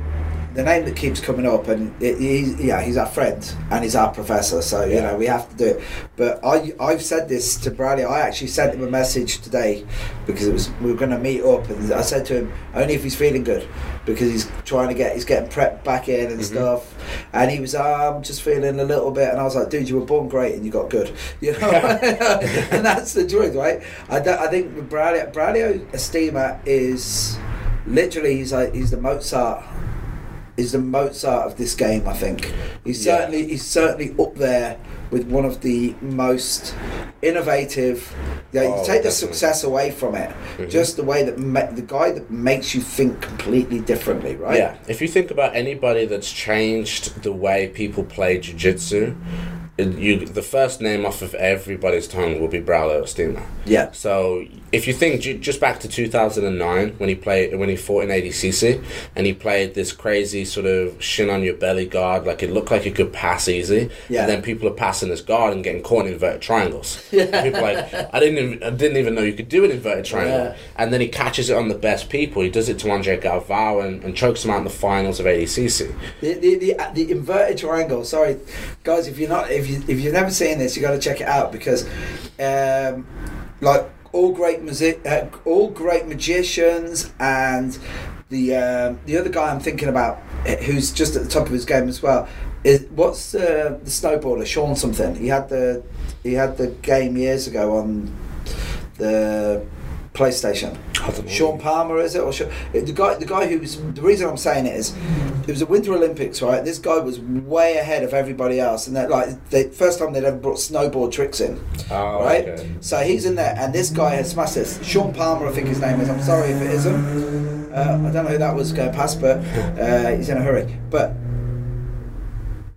[0.55, 3.95] the name that keeps coming up, and it, he's yeah, he's our friend and he's
[3.95, 5.11] our professor, so you Yeah.
[5.11, 5.83] know we have to do it.
[6.15, 8.05] But I I've said this to Bradley.
[8.05, 9.85] I actually sent him a message today
[10.25, 12.93] because it was we were going to meet up, and I said to him only
[12.95, 13.67] if he's feeling good
[14.05, 16.95] because he's trying to get he's getting prepped back in and stuff,
[17.33, 19.99] and he was um just feeling a little bit, and I was like, dude, you
[19.99, 23.81] were born great and you got good, you know, and that's the truth, right?
[24.09, 27.37] I, I think with Braulio Braulio Estima is
[27.87, 29.63] literally he's like he's the Mozart
[30.57, 33.17] is the Mozart of this game I think he's Yeah.
[33.19, 34.77] certainly he's certainly up there
[35.11, 36.73] with one of the most
[37.21, 38.13] innovative
[38.51, 40.69] yeah, you Oh, take the success away from it Mhm.
[40.69, 44.75] just the way that ma- the guy that makes you think completely differently right Yeah,
[44.87, 49.15] if you think about anybody that's changed the way people play jiu-jitsu,
[49.77, 53.41] it- you the first name off of everybody's tongue will be Braulio Estima.
[53.65, 54.43] yeah So
[54.75, 58.83] if you think just back to 2009 when he played when he fought in ADCC
[59.15, 62.71] and he played this crazy sort of shin on your belly guard like it looked
[62.71, 64.21] like he could pass easy Yeah.
[64.21, 67.01] and then people are passing his guard and getting caught in inverted triangles.
[67.11, 67.43] Yeah.
[67.43, 70.05] People are like I didn't even, I didn't even know you could do an inverted
[70.05, 70.57] triangle Yeah.
[70.75, 72.41] and then he catches it on the best people.
[72.41, 75.25] He does it to Andre Galvao and, and chokes him out in the finals of
[75.25, 75.95] ADCC.
[76.21, 78.03] The, the, the, the inverted triangle.
[78.03, 78.37] Sorry,
[78.83, 81.21] guys, if you're not if you if you've never seen this, you got to check
[81.21, 81.87] it out because,
[82.39, 83.05] um,
[83.61, 87.77] like all great music, uh, all great magicians, and
[88.29, 91.51] the um, the other guy I'm thinking about, eh, who's just at the top of
[91.51, 92.27] his game as well.
[92.63, 95.15] is what's uh, the snowboarder Sean something?
[95.15, 95.83] He had the
[96.23, 98.15] he had the game years ago on
[98.97, 99.65] the
[100.15, 100.77] PlayStation.
[101.01, 101.31] I don't know.
[101.31, 103.13] Sean Palmer is it or Sean, the guy?
[103.15, 104.95] The guy who was the reason I'm saying it is
[105.43, 106.63] it was the Winter Olympics, right?
[106.65, 110.23] This guy was way ahead of everybody else, and that like the first time they'd
[110.23, 111.59] ever brought snowboard tricks in,
[111.91, 112.47] Oh, right?
[112.47, 112.71] okay.
[112.81, 114.79] So he's in there, and this guy has smashed this.
[114.83, 116.09] Sean Palmer, I think his name is.
[116.09, 117.73] I'm sorry if it isn't.
[117.75, 119.39] Uh, I don't know who that was going past, but
[119.77, 120.77] uh, he's in a hurry.
[120.89, 121.13] But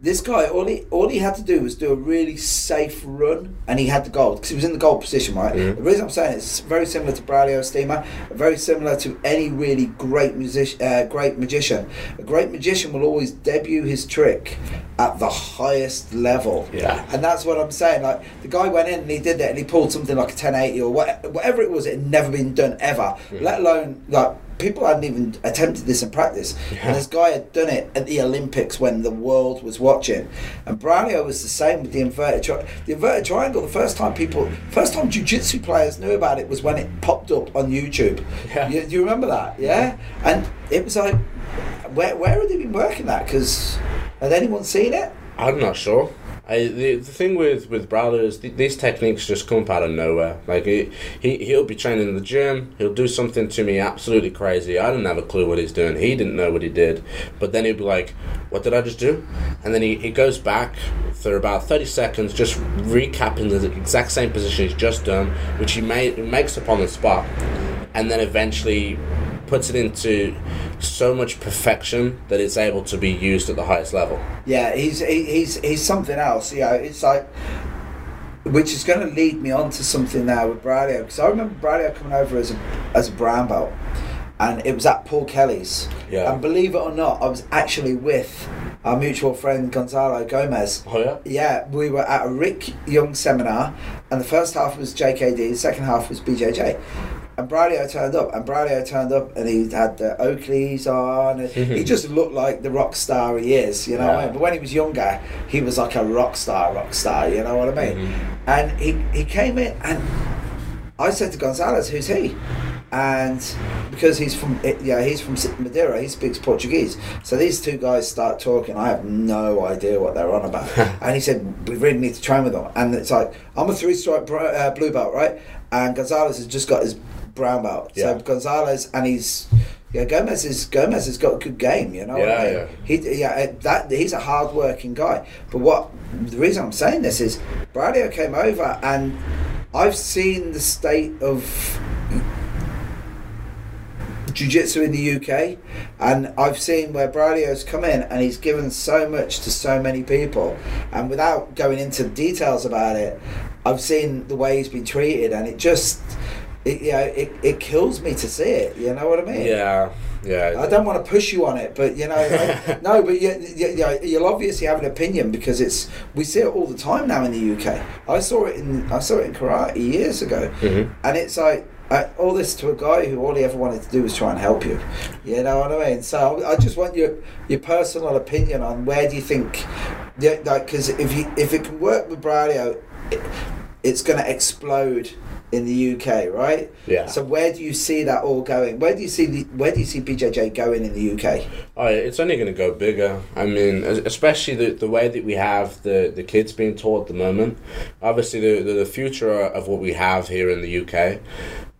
[0.00, 3.56] this guy, all he all he had to do was do a really safe run,
[3.66, 5.52] and he had the gold because he was in the gold position, right?
[5.54, 5.76] Mhm.
[5.76, 9.86] The reason I'm saying it's very similar to Braulio Estima, very similar to any really
[9.86, 11.86] great music, uh, great magician.
[12.18, 14.56] A great magician will always debut his trick
[15.00, 16.68] at the highest level.
[16.72, 17.04] Yeah.
[17.12, 18.02] And that's what I'm saying.
[18.02, 20.36] Like the guy went in and he did that, and he pulled something like a
[20.36, 21.86] 1080 or what, whatever it was.
[21.86, 23.16] It had never been done ever.
[23.32, 26.58] Let alone like people hadn't even attempted this in practice.
[26.72, 26.88] Yeah.
[26.88, 30.28] And this guy had done it at the Olympics when the world was watching.
[30.66, 33.62] And Braulio was the same with the inverted tri- the inverted triangle.
[33.62, 37.30] The first time people, first time jiu-jitsu players knew about it was when it popped
[37.30, 38.24] up on YouTube.
[38.48, 38.68] Yeah.
[38.68, 39.58] You, do you remember that?
[39.58, 39.96] Yeah.
[40.24, 41.16] And it was like,
[41.94, 43.24] where where have they been working that?
[43.24, 43.78] Because
[44.20, 45.12] had anyone seen it?
[45.38, 46.12] I'm not sure.
[46.50, 49.82] I, the, the thing with with Braulio is th- these techniques just come up out
[49.82, 50.40] of nowhere.
[50.46, 54.30] Like he, he he'll be training in the gym, he'll do something to me absolutely
[54.30, 54.78] crazy.
[54.78, 55.98] I didn't have a clue what he's doing.
[55.98, 57.04] He didn't know what he did,
[57.38, 58.14] but then he'll be like,
[58.48, 59.26] "What did I just do?"
[59.62, 60.74] And then he, he goes back
[61.12, 65.82] for about thirty seconds, just recapping the exact same position he's just done, which he
[65.82, 67.26] made makes up on the spot,
[67.92, 68.98] and then eventually
[69.48, 70.34] puts it into
[70.78, 74.20] so much perfection that it's able to be used at the highest level.
[74.46, 76.52] Yeah, he's he, he's he's something else.
[76.52, 77.28] You know, it's like
[78.44, 81.54] which is going to lead me on to something now with Braulio because I remember
[81.54, 82.58] Braulio coming over as a
[82.94, 83.72] as a brown belt,
[84.38, 85.88] and it was at Paul Kelly's.
[86.10, 86.32] Yeah.
[86.32, 88.48] And believe it or not, I was actually with
[88.84, 90.84] our mutual friend Gonzalo Gomez.
[90.86, 91.18] Oh yeah.
[91.24, 93.74] Yeah, we were at a Rick Young seminar,
[94.10, 96.80] and the first half was JKD, the second half was BJJ.
[97.38, 101.38] And Braulio turned up, and Braulio turned up, and he had the Oakleys on.
[101.38, 104.08] And he just looked like the rock star he is, you know.
[104.08, 104.32] what I mean?
[104.32, 107.28] But when he was younger, he was like a rock star, rock star.
[107.28, 108.08] You know what I mean?
[108.08, 108.38] Mhm.
[108.48, 110.02] And he he came in, and
[110.98, 112.34] I said to Gonzalez, "Who's he?"
[112.90, 113.40] And
[113.92, 116.96] because he's from yeah he's from Madeira, he speaks Portuguese.
[117.22, 118.76] So these two guys start talking.
[118.76, 120.76] I have no idea what they're on about.
[121.02, 123.74] and he said, "We really need to train with them." And it's like I'm a
[123.74, 125.40] three stripe uh, blue belt, right?
[125.70, 126.96] And Gonzalez has just got his
[127.38, 127.92] brown belt.
[127.94, 128.18] Yeah.
[128.18, 129.48] So Gonzalez and he's.
[129.90, 132.16] Yeah, Gomez is Gomez has got a good game, you know.
[132.16, 132.66] I Yeah.
[132.84, 135.26] He, yeah, uh, that he's a hard working guy.
[135.50, 137.40] But what the reason I'm saying this is,
[137.72, 139.16] Braulio came over and
[139.74, 141.42] I've seen the state of
[144.38, 145.58] jiu-jitsu in the UK
[145.98, 150.04] and I've seen where Braulio's come in and he's given so much to so many
[150.04, 150.56] people
[150.92, 153.20] and without going into details about it
[153.66, 156.00] I've seen the way he's been treated and it just
[156.68, 159.46] it, you know, it, it kills me to see it you know what I mean
[159.46, 159.90] Yeah,
[160.24, 160.56] yeah.
[160.58, 162.22] I don't want to push you on it, but you know,
[162.82, 166.46] no, but you, you, you, you'll obviously have an opinion because it's we see it
[166.56, 167.66] all the time now in the UK.
[168.08, 170.90] I saw it in I saw it in karate years ago, Mhm.
[171.04, 173.90] and it's like I, all this to a guy who all he ever wanted to
[173.90, 174.78] do was try and help you.
[175.24, 176.02] You know what I mean?
[176.02, 177.14] So I just want your
[177.48, 179.64] your personal opinion on where do you think,
[180.18, 182.76] yeah, like because if you if it can work with Braulio,
[183.10, 183.20] it,
[183.82, 185.10] it's going to explode
[185.50, 186.70] in the UK, right?
[186.86, 187.06] Yeah.
[187.06, 188.78] So where do you see that all going?
[188.78, 191.46] Where do you see the where do you see BJJ going in the UK?
[191.76, 193.20] Oh, it's only going to go bigger.
[193.34, 197.08] I mean, especially the, the way that we have the, the kids being taught at
[197.08, 197.58] the moment.
[198.02, 201.20] Obviously, the, the, the future of what we have here in the UK,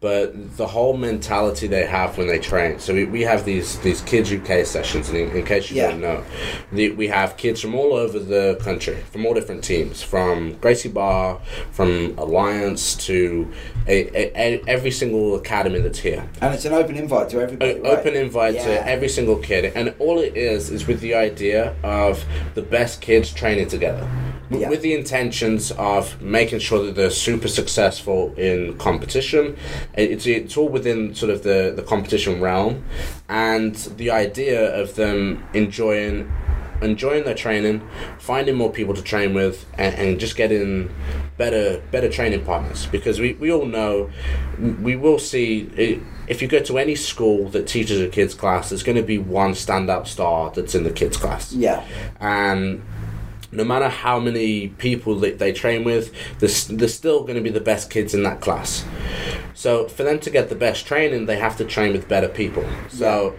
[0.00, 2.78] but the whole mentality they have when they train.
[2.78, 5.90] So we, we have these, these kids UK sessions, and in, in case you Yeah.
[5.90, 6.24] don't know,
[6.72, 10.88] the, we have kids from all over the country, from all different teams, from Gracie
[10.88, 11.40] Barra,
[11.72, 13.52] from Alliance to
[13.88, 17.80] a, a, a, every single academy that's here And it's an open invite to everybody.
[17.80, 17.98] right?
[17.98, 18.64] open invite Yeah.
[18.66, 23.00] to every single kid and all it is is with the idea of the best
[23.00, 24.08] kids training together
[24.50, 24.70] Yeah.
[24.70, 29.56] with the intentions of making sure that they're super successful in competition
[29.94, 32.84] it's, it's all within sort of the, the competition realm
[33.28, 36.32] and the idea of them enjoying
[36.80, 37.87] enjoying their training
[38.18, 40.88] finding more people to train with and, and just getting
[41.37, 44.08] better better training partners because we, we all know
[44.80, 45.68] we will see
[46.28, 49.18] if you go to any school that teaches a kids class there's going to be
[49.18, 51.84] one stand-up star that's in the kids class Yeah.
[52.20, 52.80] and
[53.50, 57.50] no matter how many people that they train with, there's, there's still going to be
[57.50, 58.84] the best kids in that class.
[59.54, 62.64] So for them to get the best training, they have to train with better people.
[62.88, 63.37] So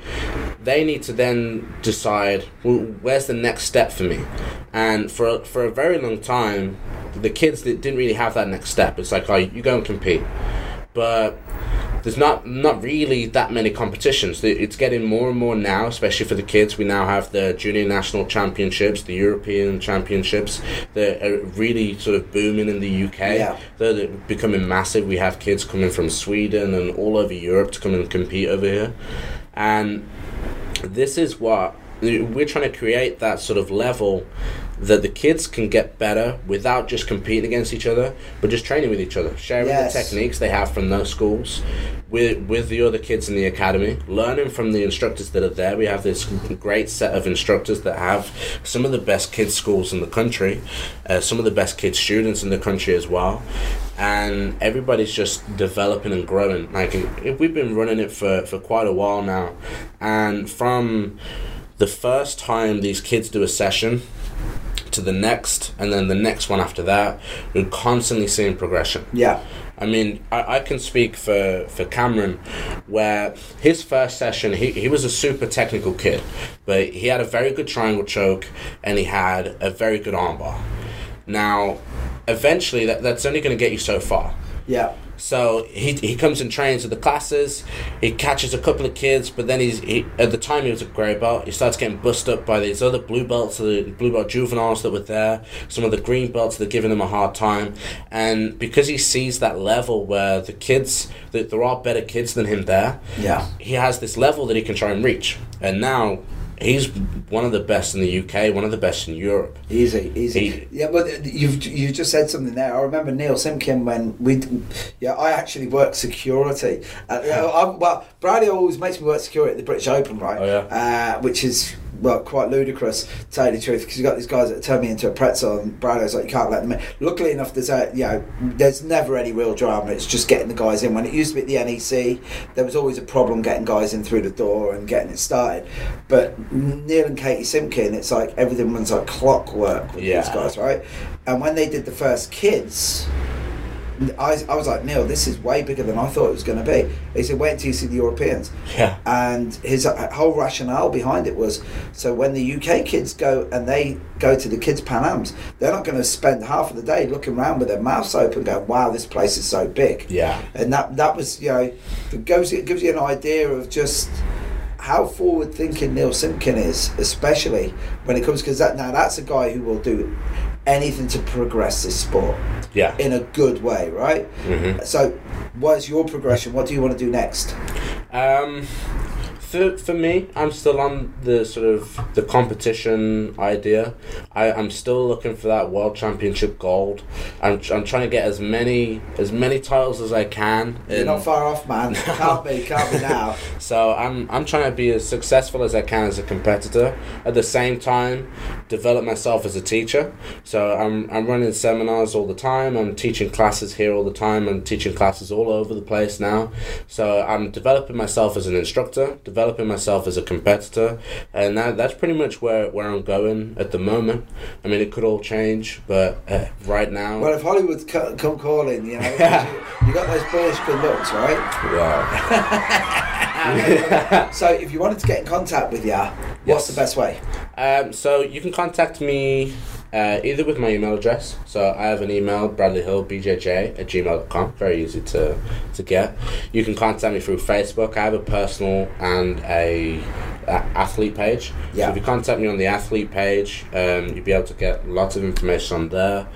[0.62, 4.26] they need to then decide well, where's the next step for me.
[4.74, 6.78] And for for a very long time,
[7.16, 9.00] the kids that didn't really have that next step.
[9.00, 10.22] It's like, oh, you go and compete,
[10.94, 11.40] but
[12.04, 14.44] there's not not really that many competitions.
[14.44, 16.78] It's getting more and more now, especially for the kids.
[16.78, 20.62] We now have the junior national championships, the European championships.
[20.94, 23.20] They're really sort of booming in the UK.
[23.20, 23.60] Yeah.
[23.78, 25.08] They're becoming massive.
[25.08, 28.66] We have kids coming from Sweden and all over Europe to come and compete over
[28.66, 28.94] here,
[29.54, 30.08] and
[30.84, 34.26] this is what we're trying to create that sort of level
[34.82, 38.90] that the kids can get better without just competing against each other, but just training
[38.90, 39.94] with each other, sharing Yes.
[39.94, 41.62] the techniques they have from those schools
[42.10, 45.76] with with the other kids in the academy, learning from the instructors that are there.
[45.78, 46.26] We have this
[46.60, 48.32] great set of instructors that have
[48.64, 50.62] some of the best kids schools in the country,
[51.08, 53.42] uh, some of the best kids students in the country as well.
[53.98, 56.72] And everybody's just developing and growing.
[56.72, 56.94] Like
[57.38, 59.56] we've been running it for, for quite a while now,
[60.00, 61.20] and from
[61.80, 64.02] the first time these kids do a session
[64.92, 67.20] to the next and then the next one after that
[67.54, 69.44] we're constantly seeing progression Yeah.
[69.80, 72.38] I mean, I, I can speak for, for Cameron,
[72.88, 76.22] where his first session, he, he was a super technical kid,
[76.66, 78.46] but he had a very good triangle choke
[78.84, 80.62] and he had a very good armbar.
[81.26, 81.78] Now,
[82.28, 84.36] eventually, that, that's only going to get you so far.
[84.68, 84.94] Yeah.
[85.20, 87.64] So he, he comes and trains with the classes.
[88.02, 90.82] He catches a couple of kids, but then he's he, at the time he was
[90.82, 91.46] a grey belt.
[91.46, 94.92] He starts getting bust up by these other blue belts, the blue belt juveniles that
[94.92, 95.44] were there.
[95.68, 97.74] Some of the green belts that are giving him a hard time,
[98.10, 102.46] and because he sees that level where the kids that there are better kids than
[102.46, 103.46] him there, Yeah.
[103.60, 105.38] he has this level that he can try and reach.
[105.62, 106.20] And now
[106.62, 106.88] he's
[107.30, 109.58] one of the best in the UK, one of the best in Europe.
[109.70, 110.50] Easy, easy.
[110.50, 112.76] He- yeah, but you've you just said something there.
[112.76, 114.42] I remember Neil Simpkin when we,
[115.00, 116.84] yeah, I actually worked security.
[117.10, 117.14] Uh,
[117.54, 120.40] I, well, Bradley always makes me work security at the British Open, right?
[120.40, 121.16] Oh, yeah.
[121.18, 124.28] Uh, which is well quite ludicrous, to tell you the truth, because you got these
[124.28, 126.82] guys that turn me into a pretzel, and Bradley's like, you can't let them in.
[127.00, 129.92] Luckily enough, there's a you know, there's never any real drama.
[129.92, 130.94] It's just getting the guys in.
[130.94, 132.20] When it used to be at the NEC,
[132.56, 135.68] there was always a problem getting guys in through the door and getting it started.
[136.08, 140.22] But Neil and Katie Simpkin, it's like everything runs like clockwork with Yeah.
[140.22, 140.84] these guys, right?
[141.28, 143.08] And when they did the first kids,
[144.18, 146.64] I, I was like, Neil, this is way bigger than I thought it was going
[146.64, 146.90] to be.
[147.14, 148.52] He said, wait until you see the Europeans.
[148.78, 148.98] Yeah.
[149.06, 153.68] And his uh, whole rationale behind it was so when the UK kids go and
[153.68, 156.84] they go to the kids' Pan Ams, they're not going to spend half of the
[156.84, 160.10] day looking around with their mouths open going, wow, this place is so big.
[160.10, 160.42] Yeah.
[160.54, 161.74] And that, that was, you know,
[162.12, 164.10] it, goes, it gives you an idea of just
[164.78, 167.74] how forward thinking Neil Simpkin is, especially
[168.06, 170.18] when it comes because that now that's a guy who will do
[170.66, 172.38] anything to progress this sport
[172.74, 172.96] Yeah.
[172.98, 174.28] in a good way, right?
[174.48, 174.86] Mhm.
[174.86, 175.18] So,
[175.60, 176.54] what's your progression?
[176.54, 177.56] What do you want to do next?
[178.12, 178.68] Um,
[179.40, 183.96] for, for me, I'm still on the sort of the competition idea.
[184.32, 187.02] I, I'm still looking for that world championship gold.
[187.42, 190.78] I'm, I'm trying to get as many as many titles as I can.
[190.88, 191.96] You're in- not far off, man.
[192.06, 193.36] Can't be, can't be now.
[193.60, 196.96] so I'm I'm trying to be as successful as I can as a competitor.
[197.26, 198.32] At the same time,
[198.70, 200.14] develop myself as a teacher.
[200.44, 202.78] So I'm I'm running seminars all the time.
[202.78, 204.48] I'm teaching classes here all the time.
[204.48, 206.52] I'm teaching classes all over the place now.
[206.88, 211.00] So I'm developing myself as an instructor, developing myself as a competitor,
[211.34, 214.26] and that that's pretty much where where I'm going at the moment.
[214.64, 218.38] I mean, it could all change, but uh, right now, Well, if Hollywood co- come
[218.40, 219.16] calling, you know, you,
[219.88, 221.38] you got those British good looks, right?
[221.74, 223.26] yeah.
[224.32, 226.68] So, if you wanted to get in contact with you, what's Yes.
[226.68, 227.20] the best way?
[227.58, 229.54] Um, so you can contact me
[229.92, 231.38] uh, either with my email address.
[231.46, 234.54] So I have an email, bradleyhillbjj at gmail.com.
[234.54, 235.38] Very easy to,
[235.74, 236.16] to get.
[236.54, 237.98] You can contact me through Facebook.
[237.98, 240.00] I have a personal and a,
[240.48, 241.52] a athlete page.
[241.74, 241.86] Yeah.
[241.88, 244.88] So if you contact me on the athlete page, um, you'll be able to get
[244.88, 246.28] lots of information on there.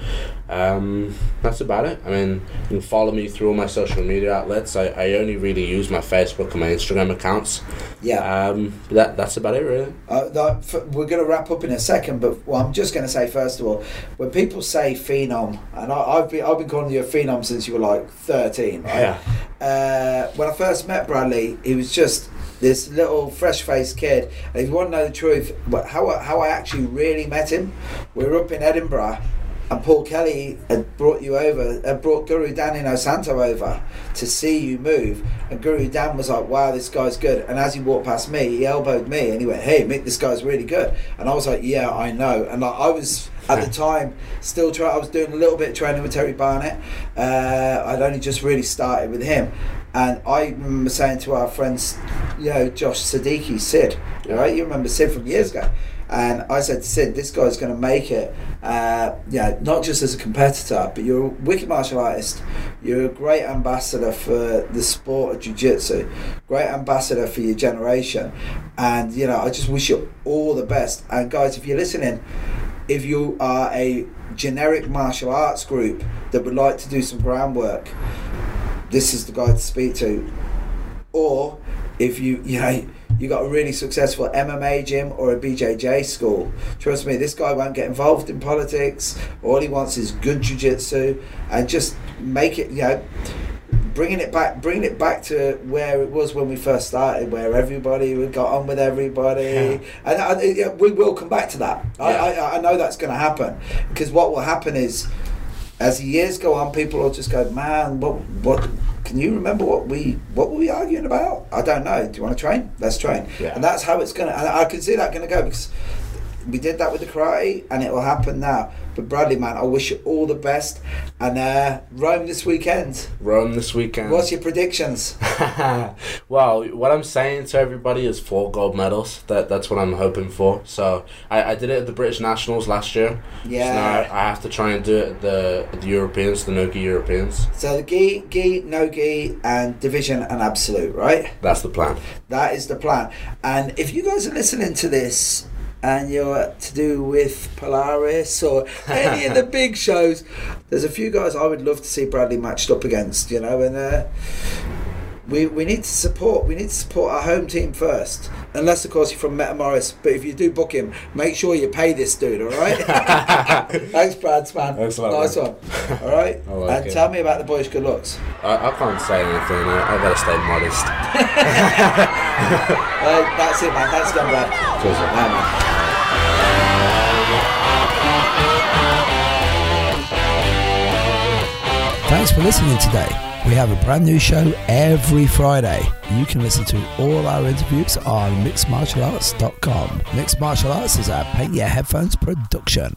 [0.54, 2.00] Um, that's about it.
[2.06, 4.76] I mean, you can follow me through all my social media outlets.
[4.76, 7.62] I, I only really use my Facebook and my Instagram accounts.
[8.02, 8.50] Yeah.
[8.50, 9.94] Um, that that's about it, really.
[10.08, 13.06] Uh, f- we're going to wrap up in a second, but well, I'm just going
[13.06, 13.84] to say first of all,
[14.18, 17.68] when people say phenom, and I, I've been I've been calling you a phenom since
[17.68, 18.94] you were like 13, right?
[19.00, 19.20] Yeah.
[19.60, 24.32] Uh, when I first met Bradley, he was just this little fresh-faced kid.
[24.54, 25.54] And if you want to know the truth,
[25.88, 27.74] how how I actually really met him,
[28.16, 29.20] we were up in Edinburgh.
[29.72, 33.82] And Paul Kelly had brought you over, had brought Guru Dan Inosanto over
[34.14, 35.26] to see you move.
[35.50, 37.46] And Guru Dan was like, wow, this guy's good.
[37.48, 40.18] And as he walked past me, he elbowed me and he went, hey, Mick, this
[40.18, 40.94] guy's really good.
[41.18, 42.46] And I was like, yeah, I know.
[42.50, 45.70] And like, I was At the time, still trying, I was doing a little bit
[45.70, 46.80] of training with Terry Barnett.
[47.18, 49.52] Uh, I'd only just really started with him,
[49.94, 51.98] and I remember saying to our friends,
[52.40, 53.98] you know, Josh Siddiqui, Sid,
[54.30, 54.56] right?
[54.56, 55.70] You remember Sid from years ago.
[56.10, 60.02] And I said to Sid, this guy's going to make it, uh, know, not just
[60.04, 62.44] as a competitor, but you're a wicked martial artist.
[62.84, 66.10] You're a great ambassador for the sport of jiu-jitsu,
[66.48, 68.32] great ambassador for your generation.
[68.78, 71.04] And, you know, I just wish you all the best.
[71.10, 72.24] And guys, if you're listening,
[72.88, 77.90] if you are a generic martial arts group that would like to do some groundwork,
[78.90, 80.32] this is the guy to speak to.
[81.12, 81.60] Or
[82.00, 82.88] if you, you know,
[83.20, 86.52] you got a really successful MMA gym or a BJJ school.
[86.80, 89.18] Trust me, this guy won't get involved in politics.
[89.44, 93.04] All he wants is good jiu-jitsu and just make it, you know,
[93.94, 97.54] bringing it back, bringing it back to where it was when we first started, where
[97.54, 99.78] everybody got on with everybody, Yeah.
[100.04, 101.86] and I, yeah, we will come back to that.
[102.00, 103.56] I, I, I know that's going to happen
[103.90, 105.08] because what will happen is,
[105.80, 108.70] as the years go on, people will just go, "Man, what, what?
[109.04, 111.46] Can you remember what we, what were we arguing about?
[111.52, 112.08] I don't know.
[112.08, 112.72] Do you want to train?
[112.80, 113.54] Let's train." Yeah.
[113.56, 114.38] And that's how it's going to.
[114.38, 115.70] And I can see that going to go because
[116.48, 118.72] we did that with the karate, and it will happen now.
[118.96, 120.82] But Bradley, man, I wish you all the best,
[121.20, 123.08] and uh, Rome this weekend.
[123.20, 124.12] Rome this weekend.
[124.12, 125.18] What's your predictions?
[126.30, 129.24] well, what I'm saying to everybody is four gold medals.
[129.28, 130.62] That that's what I'm hoping for.
[130.66, 133.22] So I, I did it at the British Nationals last year.
[133.46, 133.68] Yeah.
[133.68, 136.52] So now I, have to try and do it at the at the Europeans, the
[136.52, 137.48] Nogi Europeans.
[137.54, 141.32] So the gi, gi, no gi, and division and absolute, right?
[141.42, 141.98] That's the plan.
[142.30, 143.12] That is the plan.
[143.44, 145.48] And if you guys are listening to this
[145.84, 150.24] and you're to do with Polaris or any of the big shows,
[150.70, 153.62] there's a few guys I would love to see Bradley matched up against, you know,
[153.62, 154.06] and uh,
[155.28, 158.30] we, we need to support we need to support our home team first.
[158.54, 161.68] Unless of course you're from Metamoris, but if you do book him, make sure you
[161.70, 162.78] pay this dude, all right?
[163.92, 164.76] Thanks, Brad, man.
[164.76, 165.46] Thanks lot, Nice man.
[165.46, 166.04] one.
[166.04, 166.40] All right.
[166.64, 166.94] Like and it.
[166.94, 168.20] tell me about the boys' good looks.
[168.44, 169.68] I, I can't say anything.
[169.68, 170.86] I, I gotta stay modest.
[173.04, 173.90] Uh, that's it, man.
[173.90, 174.82] Thanks again, Brad.
[174.82, 175.63] Cheers, man.
[182.34, 183.08] For listening today.
[183.46, 185.82] We have a brand new show every Friday.
[186.14, 190.02] You can listen to all our interviews on mixedmartialarts.com.
[190.16, 192.96] Mixed Martial Arts is a pay your headphones production.